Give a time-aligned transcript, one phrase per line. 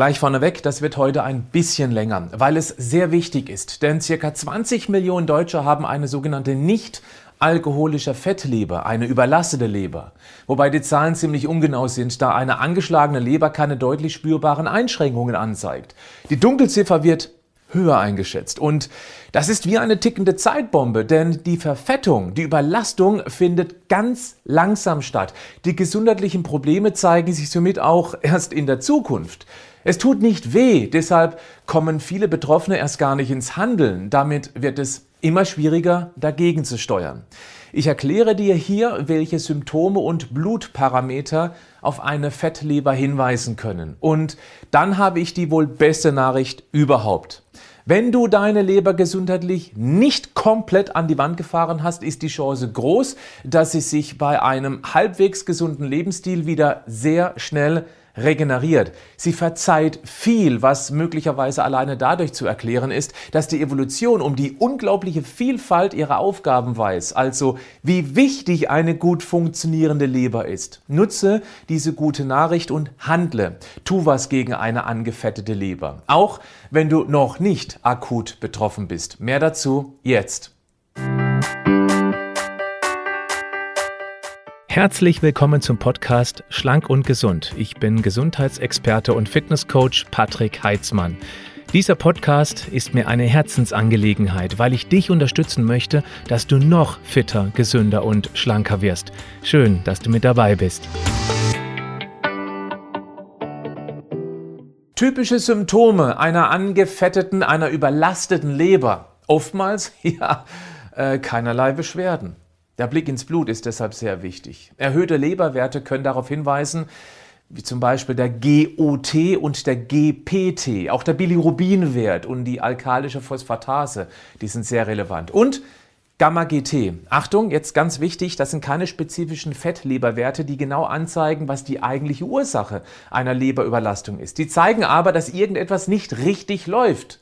[0.00, 4.32] Gleich vorneweg, das wird heute ein bisschen länger, weil es sehr wichtig ist, denn circa
[4.32, 7.02] 20 Millionen Deutsche haben eine sogenannte nicht
[7.38, 10.12] alkoholische Fettleber, eine überlastete Leber.
[10.46, 15.94] Wobei die Zahlen ziemlich ungenau sind, da eine angeschlagene Leber keine deutlich spürbaren Einschränkungen anzeigt.
[16.30, 17.32] Die Dunkelziffer wird
[17.68, 18.58] höher eingeschätzt.
[18.58, 18.88] Und
[19.32, 25.34] das ist wie eine tickende Zeitbombe, denn die Verfettung, die Überlastung findet ganz langsam statt.
[25.66, 29.46] Die gesundheitlichen Probleme zeigen sich somit auch erst in der Zukunft.
[29.82, 34.10] Es tut nicht weh, deshalb kommen viele Betroffene erst gar nicht ins Handeln.
[34.10, 37.22] Damit wird es immer schwieriger, dagegen zu steuern.
[37.72, 43.96] Ich erkläre dir hier, welche Symptome und Blutparameter auf eine Fettleber hinweisen können.
[44.00, 44.36] Und
[44.70, 47.42] dann habe ich die wohl beste Nachricht überhaupt.
[47.86, 52.70] Wenn du deine Leber gesundheitlich nicht komplett an die Wand gefahren hast, ist die Chance
[52.70, 57.86] groß, dass sie sich bei einem halbwegs gesunden Lebensstil wieder sehr schnell
[58.22, 58.92] regeneriert.
[59.16, 64.56] Sie verzeiht viel, was möglicherweise alleine dadurch zu erklären ist, dass die Evolution um die
[64.58, 70.82] unglaubliche Vielfalt ihrer Aufgaben weiß, also wie wichtig eine gut funktionierende Leber ist.
[70.88, 73.56] Nutze diese gute Nachricht und handle.
[73.84, 76.40] Tu was gegen eine angefettete Leber, auch
[76.70, 79.20] wenn du noch nicht akut betroffen bist.
[79.20, 80.52] Mehr dazu jetzt.
[84.72, 87.52] Herzlich willkommen zum Podcast Schlank und Gesund.
[87.56, 91.16] Ich bin Gesundheitsexperte und Fitnesscoach Patrick Heitzmann.
[91.72, 97.50] Dieser Podcast ist mir eine Herzensangelegenheit, weil ich dich unterstützen möchte, dass du noch fitter,
[97.52, 99.10] gesünder und schlanker wirst.
[99.42, 100.88] Schön, dass du mit dabei bist.
[104.94, 109.16] Typische Symptome einer angefetteten, einer überlasteten Leber.
[109.26, 110.44] Oftmals, ja,
[110.94, 112.36] äh, keinerlei Beschwerden.
[112.78, 114.72] Der Blick ins Blut ist deshalb sehr wichtig.
[114.76, 116.86] Erhöhte Leberwerte können darauf hinweisen,
[117.50, 124.06] wie zum Beispiel der GOT und der GPT, auch der Bilirubinwert und die alkalische Phosphatase,
[124.40, 125.30] die sind sehr relevant.
[125.32, 125.62] Und
[126.20, 126.92] Gamma-GT.
[127.08, 132.26] Achtung, jetzt ganz wichtig, das sind keine spezifischen Fettleberwerte, die genau anzeigen, was die eigentliche
[132.26, 134.36] Ursache einer Leberüberlastung ist.
[134.36, 137.20] Die zeigen aber, dass irgendetwas nicht richtig läuft.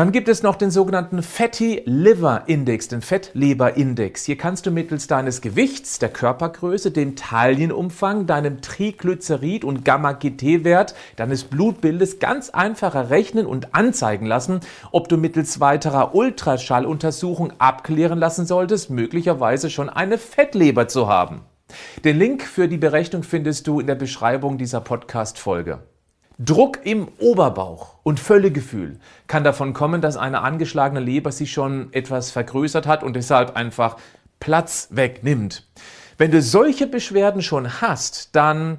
[0.00, 4.24] Dann gibt es noch den sogenannten Fatty Liver Index, den Fettleber-Index.
[4.24, 11.44] Hier kannst du mittels deines Gewichts, der Körpergröße, dem Taillenumfang, deinem Triglycerid- und Gamma-GT-Wert deines
[11.44, 18.88] Blutbildes ganz einfach errechnen und anzeigen lassen, ob du mittels weiterer Ultraschalluntersuchung abklären lassen solltest,
[18.88, 21.42] möglicherweise schon eine Fettleber zu haben.
[22.06, 25.80] Den Link für die Berechnung findest du in der Beschreibung dieser Podcast-Folge.
[26.42, 32.30] Druck im Oberbauch und Völlegefühl kann davon kommen, dass eine angeschlagene Leber sich schon etwas
[32.30, 33.98] vergrößert hat und deshalb einfach
[34.40, 35.68] Platz wegnimmt.
[36.16, 38.78] Wenn du solche Beschwerden schon hast, dann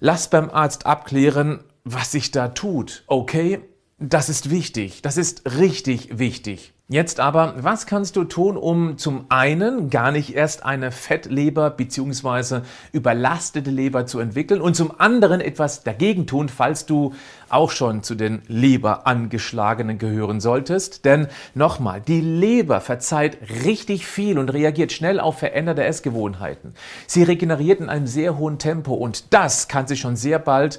[0.00, 3.04] lass beim Arzt abklären, was sich da tut.
[3.08, 3.60] Okay?
[3.98, 5.02] Das ist wichtig.
[5.02, 6.72] Das ist richtig wichtig.
[6.92, 12.60] Jetzt aber, was kannst du tun, um zum einen gar nicht erst eine Fettleber bzw.
[12.92, 17.14] überlastete Leber zu entwickeln und zum anderen etwas dagegen tun, falls du
[17.48, 21.06] auch schon zu den Leberangeschlagenen gehören solltest?
[21.06, 26.74] Denn nochmal, die Leber verzeiht richtig viel und reagiert schnell auf veränderte Essgewohnheiten.
[27.06, 30.78] Sie regeneriert in einem sehr hohen Tempo und das kann sich schon sehr bald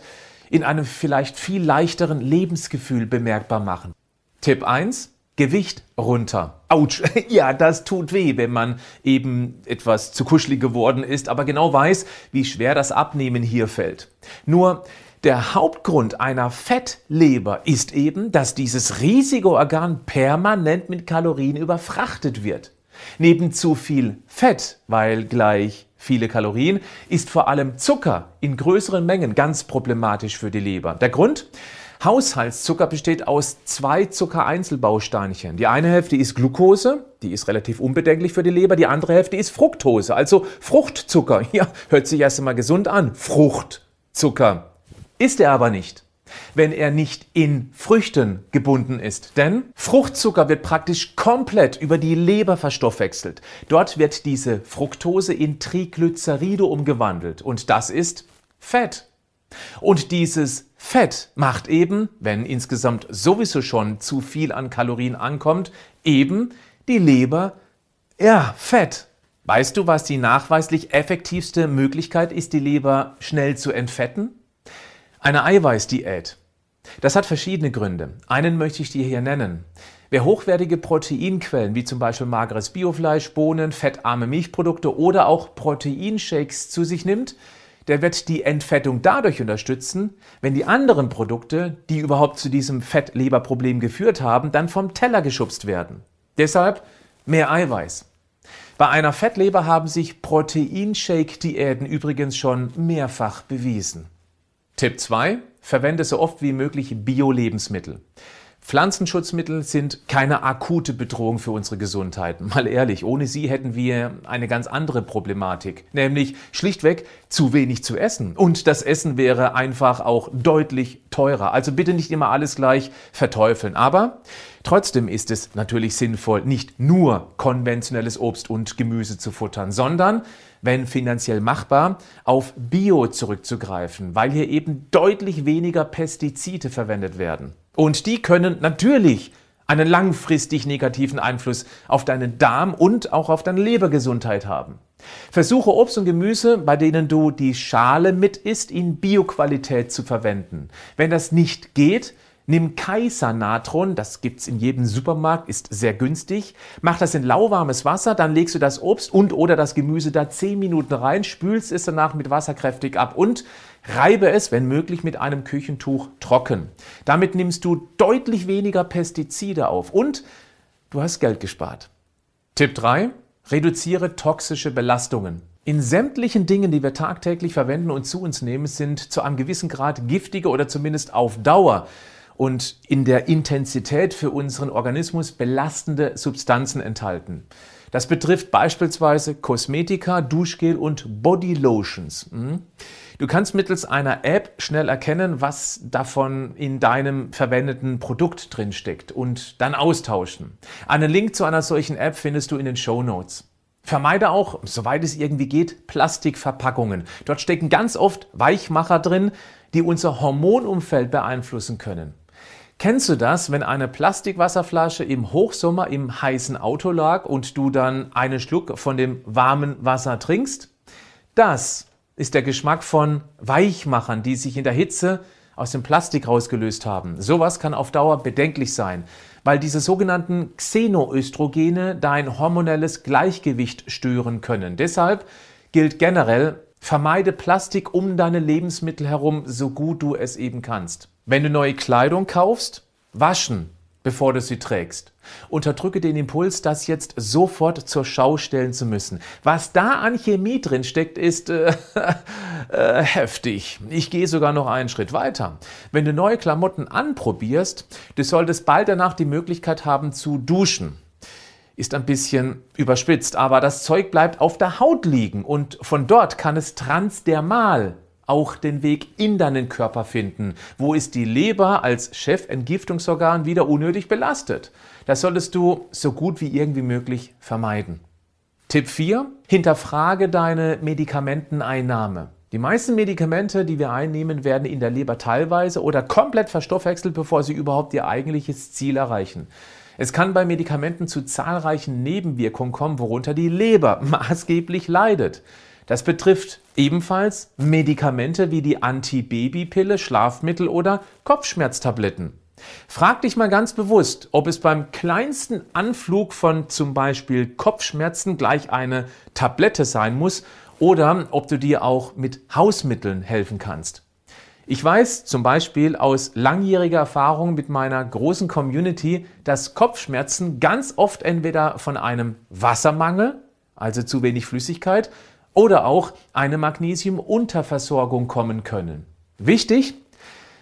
[0.51, 3.95] in einem vielleicht viel leichteren Lebensgefühl bemerkbar machen.
[4.41, 6.61] Tipp 1 Gewicht runter.
[6.67, 11.73] Autsch, ja, das tut weh, wenn man eben etwas zu kuschelig geworden ist, aber genau
[11.73, 14.09] weiß, wie schwer das Abnehmen hier fällt.
[14.45, 14.83] Nur
[15.23, 22.71] der Hauptgrund einer Fettleber ist eben, dass dieses riesige Organ permanent mit Kalorien überfrachtet wird.
[23.17, 29.33] Neben zu viel Fett, weil gleich viele Kalorien, ist vor allem Zucker in größeren Mengen
[29.33, 30.95] ganz problematisch für die Leber.
[30.95, 31.47] Der Grund?
[32.03, 35.55] Haushaltszucker besteht aus zwei Zuckereinzelbausteinchen.
[35.55, 39.37] Die eine Hälfte ist Glucose, die ist relativ unbedenklich für die Leber, die andere Hälfte
[39.37, 41.43] ist Fructose, also Fruchtzucker.
[41.53, 43.13] Ja, hört sich erst einmal gesund an.
[43.13, 44.71] Fruchtzucker.
[45.19, 46.03] Ist er aber nicht,
[46.55, 49.37] wenn er nicht in Früchten gebunden ist.
[49.37, 53.41] Denn Fruchtzucker wird praktisch komplett über die Leber verstoffwechselt.
[53.69, 58.25] Dort wird diese Fructose in Triglyceride umgewandelt und das ist
[58.59, 59.07] Fett.
[59.81, 65.71] Und dieses Fett macht eben, wenn insgesamt sowieso schon zu viel an Kalorien ankommt,
[66.03, 66.49] eben
[66.87, 67.53] die Leber,
[68.19, 69.07] ja, Fett.
[69.45, 74.31] Weißt du, was die nachweislich effektivste Möglichkeit ist, die Leber schnell zu entfetten?
[75.19, 76.37] Eine Eiweißdiät.
[77.01, 78.13] Das hat verschiedene Gründe.
[78.27, 79.65] Einen möchte ich dir hier nennen.
[80.09, 86.83] Wer hochwertige Proteinquellen wie zum Beispiel mageres Biofleisch, Bohnen, fettarme Milchprodukte oder auch Proteinshakes zu
[86.83, 87.35] sich nimmt,
[87.87, 93.79] der wird die Entfettung dadurch unterstützen, wenn die anderen Produkte, die überhaupt zu diesem Fettleberproblem
[93.79, 96.01] geführt haben, dann vom Teller geschubst werden.
[96.37, 96.83] Deshalb
[97.25, 98.05] mehr Eiweiß.
[98.77, 104.07] Bei einer Fettleber haben sich Proteinshake-Diäten übrigens schon mehrfach bewiesen.
[104.75, 105.37] Tipp 2.
[105.61, 108.01] Verwende so oft wie möglich Bio-Lebensmittel.
[108.63, 112.39] Pflanzenschutzmittel sind keine akute Bedrohung für unsere Gesundheit.
[112.39, 117.97] Mal ehrlich, ohne sie hätten wir eine ganz andere Problematik, nämlich schlichtweg zu wenig zu
[117.97, 118.37] essen.
[118.37, 121.53] Und das Essen wäre einfach auch deutlich teurer.
[121.53, 123.75] Also bitte nicht immer alles gleich verteufeln.
[123.75, 124.21] Aber
[124.63, 130.23] trotzdem ist es natürlich sinnvoll, nicht nur konventionelles Obst und Gemüse zu futtern, sondern
[130.63, 137.53] wenn finanziell machbar, auf Bio zurückzugreifen, weil hier eben deutlich weniger Pestizide verwendet werden.
[137.75, 139.31] Und die können natürlich
[139.67, 144.79] einen langfristig negativen Einfluss auf deinen Darm und auch auf deine Lebergesundheit haben.
[145.31, 150.69] Versuche Obst und Gemüse, bei denen du die Schale mit isst, in Bioqualität zu verwenden.
[150.95, 152.13] Wenn das nicht geht,
[152.45, 156.55] Nimm Kaiser-Natron, das gibt's in jedem Supermarkt, ist sehr günstig.
[156.81, 160.29] Mach das in lauwarmes Wasser, dann legst du das Obst und oder das Gemüse da
[160.29, 163.45] 10 Minuten rein, spülst es danach mit Wasser kräftig ab und
[163.85, 166.67] reibe es, wenn möglich, mit einem Küchentuch trocken.
[167.05, 170.25] Damit nimmst du deutlich weniger Pestizide auf und
[170.89, 171.89] du hast Geld gespart.
[172.55, 173.11] Tipp 3.
[173.51, 175.43] Reduziere toxische Belastungen.
[175.63, 179.69] In sämtlichen Dingen, die wir tagtäglich verwenden und zu uns nehmen, sind zu einem gewissen
[179.69, 181.87] Grad giftige oder zumindest auf Dauer
[182.35, 187.45] und in der Intensität für unseren Organismus belastende Substanzen enthalten.
[187.93, 192.27] Das betrifft beispielsweise Kosmetika, Duschgel und Bodylotions.
[192.31, 192.63] Hm?
[193.19, 199.61] Du kannst mittels einer App schnell erkennen, was davon in deinem verwendeten Produkt drinsteckt und
[199.61, 200.57] dann austauschen.
[200.87, 203.47] Einen Link zu einer solchen App findest du in den Show Notes.
[203.83, 207.03] Vermeide auch, soweit es irgendwie geht, Plastikverpackungen.
[207.25, 209.31] Dort stecken ganz oft Weichmacher drin,
[209.75, 212.13] die unser Hormonumfeld beeinflussen können.
[212.77, 218.11] Kennst du das, wenn eine Plastikwasserflasche im Hochsommer im heißen Auto lag und du dann
[218.13, 220.69] einen Schluck von dem warmen Wasser trinkst?
[221.35, 225.21] Das ist der Geschmack von Weichmachern, die sich in der Hitze
[225.55, 227.21] aus dem Plastik rausgelöst haben.
[227.21, 229.05] Sowas kann auf Dauer bedenklich sein,
[229.43, 234.77] weil diese sogenannten Xenoöstrogene dein hormonelles Gleichgewicht stören können.
[234.77, 235.25] Deshalb
[235.71, 241.12] gilt generell, vermeide Plastik um deine Lebensmittel herum, so gut du es eben kannst.
[241.25, 242.83] Wenn du neue Kleidung kaufst,
[243.13, 243.69] waschen,
[244.03, 245.13] bevor du sie trägst.
[245.47, 249.21] Unterdrücke den Impuls, das jetzt sofort zur Schau stellen zu müssen.
[249.41, 251.73] Was da an Chemie drin steckt, ist äh,
[252.69, 253.79] äh, heftig.
[253.89, 255.59] Ich gehe sogar noch einen Schritt weiter.
[255.93, 260.97] Wenn du neue Klamotten anprobierst, du solltest bald danach die Möglichkeit haben zu duschen.
[261.77, 266.37] Ist ein bisschen überspitzt, aber das Zeug bleibt auf der Haut liegen und von dort
[266.37, 270.55] kann es transdermal auch den Weg in deinen Körper finden.
[270.77, 274.71] Wo ist die Leber als Chefentgiftungsorgan wieder unnötig belastet?
[275.05, 277.99] Das solltest du so gut wie irgendwie möglich vermeiden.
[278.69, 279.25] Tipp 4.
[279.47, 282.29] Hinterfrage deine Medikamenteneinnahme.
[282.53, 287.43] Die meisten Medikamente, die wir einnehmen, werden in der Leber teilweise oder komplett verstoffwechselt, bevor
[287.43, 289.47] sie überhaupt ihr eigentliches Ziel erreichen.
[289.97, 295.41] Es kann bei Medikamenten zu zahlreichen Nebenwirkungen kommen, worunter die Leber maßgeblich leidet.
[295.85, 302.39] Das betrifft ebenfalls Medikamente wie die Antibabypille, Schlafmittel oder Kopfschmerztabletten.
[302.87, 308.71] Frag dich mal ganz bewusst, ob es beim kleinsten Anflug von zum Beispiel Kopfschmerzen gleich
[308.71, 310.43] eine Tablette sein muss
[310.79, 314.03] oder ob du dir auch mit Hausmitteln helfen kannst.
[314.65, 321.23] Ich weiß zum Beispiel aus langjähriger Erfahrung mit meiner großen Community, dass Kopfschmerzen ganz oft
[321.23, 323.41] entweder von einem Wassermangel,
[323.75, 325.09] also zu wenig Flüssigkeit,
[325.53, 329.05] oder auch eine Magnesiumunterversorgung kommen können.
[329.37, 329.95] Wichtig,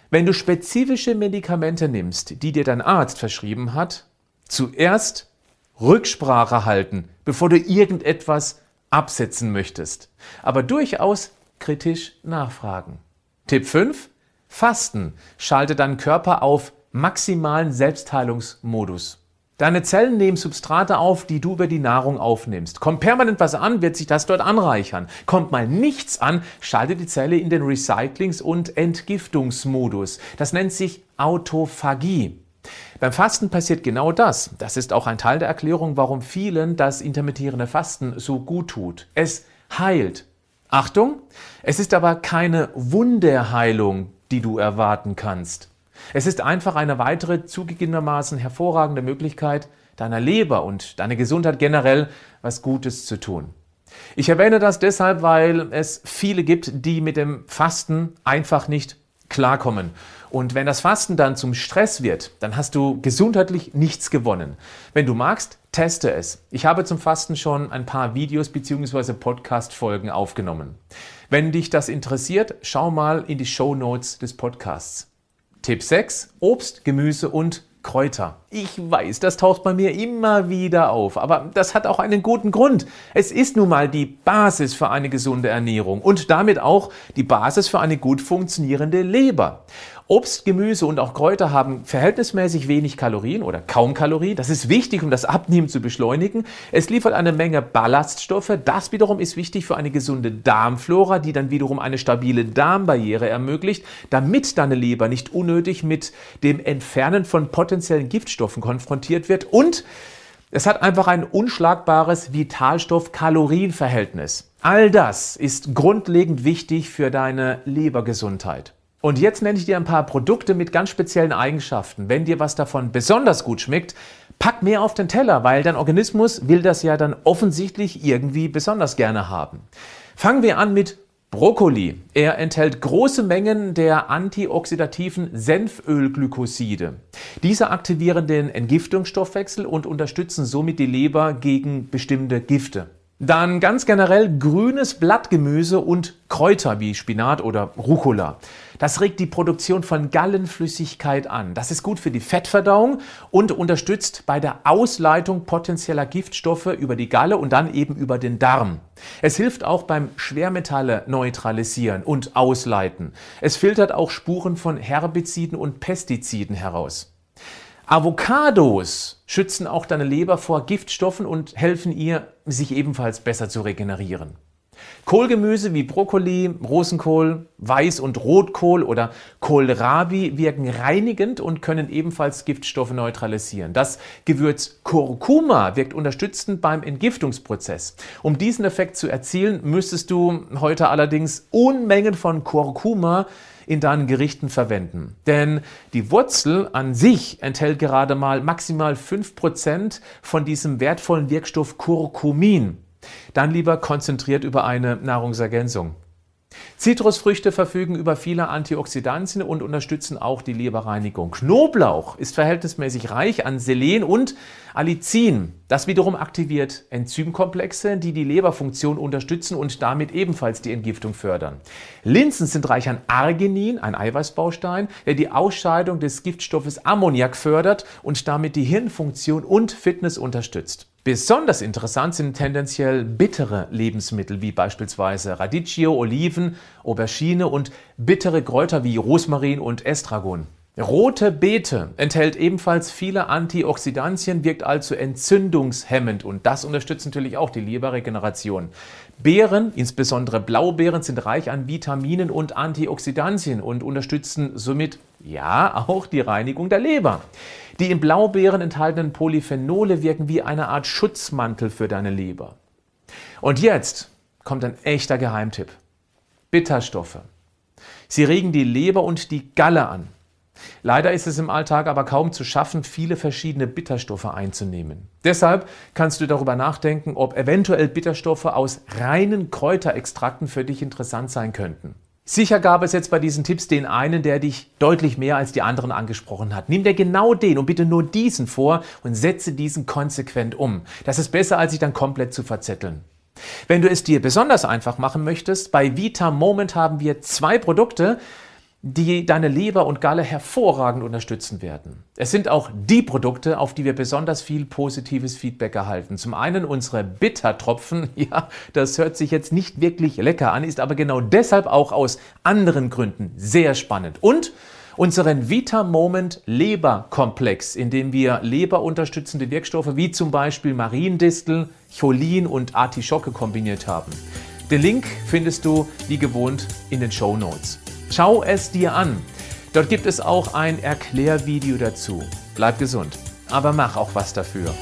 [0.10, 4.06] wenn du spezifische Medikamente nimmst, die dir dein Arzt verschrieben hat,
[4.48, 5.30] zuerst
[5.80, 10.10] Rücksprache halten, bevor du irgendetwas absetzen möchtest,
[10.44, 13.00] aber durchaus kritisch nachfragen.
[13.48, 14.10] Tipp 5.
[14.48, 15.14] Fasten.
[15.38, 19.21] Schalte deinen Körper auf maximalen Selbstheilungsmodus.
[19.62, 22.80] Deine Zellen nehmen Substrate auf, die du über die Nahrung aufnimmst.
[22.80, 25.08] Kommt permanent was an, wird sich das dort anreichern.
[25.28, 30.18] Kommt mal nichts an, schaltet die Zelle in den Recyclings- und Entgiftungsmodus.
[30.38, 32.40] Das nennt sich Autophagie.
[33.00, 34.50] Beim Fasten passiert genau das.
[34.58, 39.10] Das ist auch ein Teil der Erklärung, warum vielen das intermittierende Fasten so gut tut.
[39.14, 39.46] Es
[39.78, 40.26] heilt.
[40.70, 41.22] Achtung,
[41.62, 45.71] es ist aber keine Wunderheilung, die du erwarten kannst.
[46.14, 52.10] Es ist einfach eine weitere zugegebenermaßen hervorragende Möglichkeit, deiner Leber und deiner Gesundheit generell
[52.42, 53.54] was Gutes zu tun.
[54.16, 58.98] Ich erwähne das deshalb, weil es viele gibt, die mit dem Fasten einfach nicht
[59.32, 59.92] klarkommen.
[60.30, 64.58] Und wenn das Fasten dann zum Stress wird, dann hast du gesundheitlich nichts gewonnen.
[64.94, 66.44] Wenn du magst, teste es.
[66.52, 69.14] Ich habe zum Fasten schon ein paar Videos bzw.
[69.14, 70.76] Podcast-Folgen aufgenommen.
[71.30, 75.11] Wenn dich das interessiert, schau mal in die Show Notes des Podcasts.
[75.62, 78.38] Tipp 6: Obst, Gemüse und Kräuter.
[78.50, 82.52] Ich weiß, das taucht bei mir immer wieder auf, aber das hat auch einen guten
[82.52, 82.86] Grund.
[83.14, 87.68] Es ist nun mal die Basis für eine gesunde Ernährung und damit auch die Basis
[87.68, 89.66] für eine gut funktionierende Leber.
[90.12, 94.36] Obst, Gemüse und auch Kräuter haben verhältnismäßig wenig Kalorien oder kaum Kalorien.
[94.36, 96.44] Das ist wichtig, um das Abnehmen zu beschleunigen.
[96.74, 98.52] Es liefert eine Menge Ballaststoffe.
[98.66, 103.86] Das wiederum ist wichtig für eine gesunde Darmflora, die dann wiederum eine stabile Darmbarriere ermöglicht,
[104.10, 106.12] damit deine Leber nicht unnötig mit
[106.44, 109.46] dem Entfernen von potenziellen Giftstoffen konfrontiert wird.
[109.46, 109.86] Und
[110.52, 114.52] es hat einfach ein unschlagbares Vitalstoff-Kalorien-Verhältnis.
[114.62, 118.74] All das ist grundlegend wichtig für deine Lebergesundheit.
[119.02, 122.08] Und jetzt nenne ich dir ein paar Produkte mit ganz speziellen Eigenschaften.
[122.08, 123.96] Wenn dir was davon besonders gut schmeckt,
[124.38, 128.96] pack mehr auf den Teller, weil dein Organismus will das ja dann offensichtlich irgendwie besonders
[128.96, 129.62] gerne haben.
[130.16, 131.00] Fangen wir an mit
[131.32, 132.02] Brokkoli.
[132.14, 136.96] Er enthält große Mengen der antioxidativen Senfölglykoside.
[137.42, 142.90] Diese aktivieren den Entgiftungsstoffwechsel und unterstützen somit die Leber gegen bestimmte Gifte.
[143.24, 148.40] Dann ganz generell grünes Blattgemüse und Kräuter wie Spinat oder Rucola.
[148.80, 151.54] Das regt die Produktion von Gallenflüssigkeit an.
[151.54, 152.98] Das ist gut für die Fettverdauung
[153.30, 158.40] und unterstützt bei der Ausleitung potenzieller Giftstoffe über die Galle und dann eben über den
[158.40, 158.80] Darm.
[159.22, 163.14] Es hilft auch beim Schwermetalle neutralisieren und ausleiten.
[163.40, 167.14] Es filtert auch Spuren von Herbiziden und Pestiziden heraus.
[167.92, 174.38] Avocados schützen auch deine Leber vor Giftstoffen und helfen ihr, sich ebenfalls besser zu regenerieren.
[175.04, 182.94] Kohlgemüse wie Brokkoli, Rosenkohl, Weiß- und Rotkohl oder Kohlrabi wirken reinigend und können ebenfalls Giftstoffe
[182.94, 183.74] neutralisieren.
[183.74, 187.98] Das Gewürz Kurkuma wirkt unterstützend beim Entgiftungsprozess.
[188.24, 193.28] Um diesen Effekt zu erzielen, müsstest du heute allerdings Unmengen von Kurkuma
[193.72, 195.16] in deinen Gerichten verwenden.
[195.28, 195.62] Denn
[195.94, 202.80] die Wurzel an sich enthält gerade mal maximal 5% von diesem wertvollen Wirkstoff Kurkumin.
[203.34, 205.96] Dann lieber konzentriert über eine Nahrungsergänzung.
[206.82, 211.30] Zitrusfrüchte verfügen über viele Antioxidantien und unterstützen auch die Leberreinigung.
[211.30, 214.34] Knoblauch ist verhältnismäßig reich an Selen und
[214.74, 215.54] Allicin.
[215.68, 221.62] Das wiederum aktiviert Enzymkomplexe, die die Leberfunktion unterstützen und damit ebenfalls die Entgiftung fördern.
[222.04, 228.28] Linsen sind reich an Arginin, ein Eiweißbaustein, der die Ausscheidung des Giftstoffes Ammoniak fördert und
[228.28, 230.91] damit die Hirnfunktion und Fitness unterstützt.
[231.04, 238.98] Besonders interessant sind tendenziell bittere Lebensmittel wie beispielsweise Radicchio, Oliven, Aubergine und bittere Kräuter wie
[238.98, 240.46] Rosmarin und Estragon.
[240.78, 247.62] Rote Beete enthält ebenfalls viele Antioxidantien, wirkt also entzündungshemmend und das unterstützt natürlich auch die
[247.62, 248.70] Leberregeneration.
[249.22, 256.22] Beeren, insbesondere Blaubeeren, sind reich an Vitaminen und Antioxidantien und unterstützen somit ja auch die
[256.22, 257.22] Reinigung der Leber.
[257.80, 262.56] Die in Blaubeeren enthaltenen Polyphenole wirken wie eine Art Schutzmantel für deine Leber.
[263.42, 264.10] Und jetzt
[264.44, 265.72] kommt ein echter Geheimtipp.
[266.50, 267.20] Bitterstoffe.
[268.08, 270.10] Sie regen die Leber und die Galle an.
[270.84, 275.08] Leider ist es im Alltag aber kaum zu schaffen, viele verschiedene Bitterstoffe einzunehmen.
[275.24, 281.54] Deshalb kannst du darüber nachdenken, ob eventuell Bitterstoffe aus reinen Kräuterextrakten für dich interessant sein
[281.54, 281.96] könnten.
[282.34, 285.62] Sicher gab es jetzt bei diesen Tipps den einen, der dich deutlich mehr als die
[285.62, 286.70] anderen angesprochen hat.
[286.70, 290.84] Nimm dir genau den und bitte nur diesen vor und setze diesen konsequent um.
[291.04, 293.04] Das ist besser, als sich dann komplett zu verzetteln.
[293.68, 298.18] Wenn du es dir besonders einfach machen möchtest, bei Vita Moment haben wir zwei Produkte,
[298.84, 302.04] die deine Leber und Galle hervorragend unterstützen werden.
[302.18, 306.18] Es sind auch die Produkte, auf die wir besonders viel positives Feedback erhalten.
[306.18, 310.96] Zum einen unsere Bittertropfen, ja, das hört sich jetzt nicht wirklich lecker an, ist aber
[310.96, 314.18] genau deshalb auch aus anderen Gründen sehr spannend.
[314.22, 314.52] Und
[314.98, 322.76] unseren Vita Moment Leberkomplex, in dem wir leberunterstützende Wirkstoffe wie zum Beispiel Mariendistel, Cholin und
[322.76, 324.12] Artischocke kombiniert haben.
[324.72, 327.80] Den Link findest du wie gewohnt in den Show Notes.
[328.12, 329.18] Schau es dir an.
[329.72, 332.22] Dort gibt es auch ein Erklärvideo dazu.
[332.56, 333.18] Bleib gesund,
[333.50, 334.74] aber mach auch was dafür.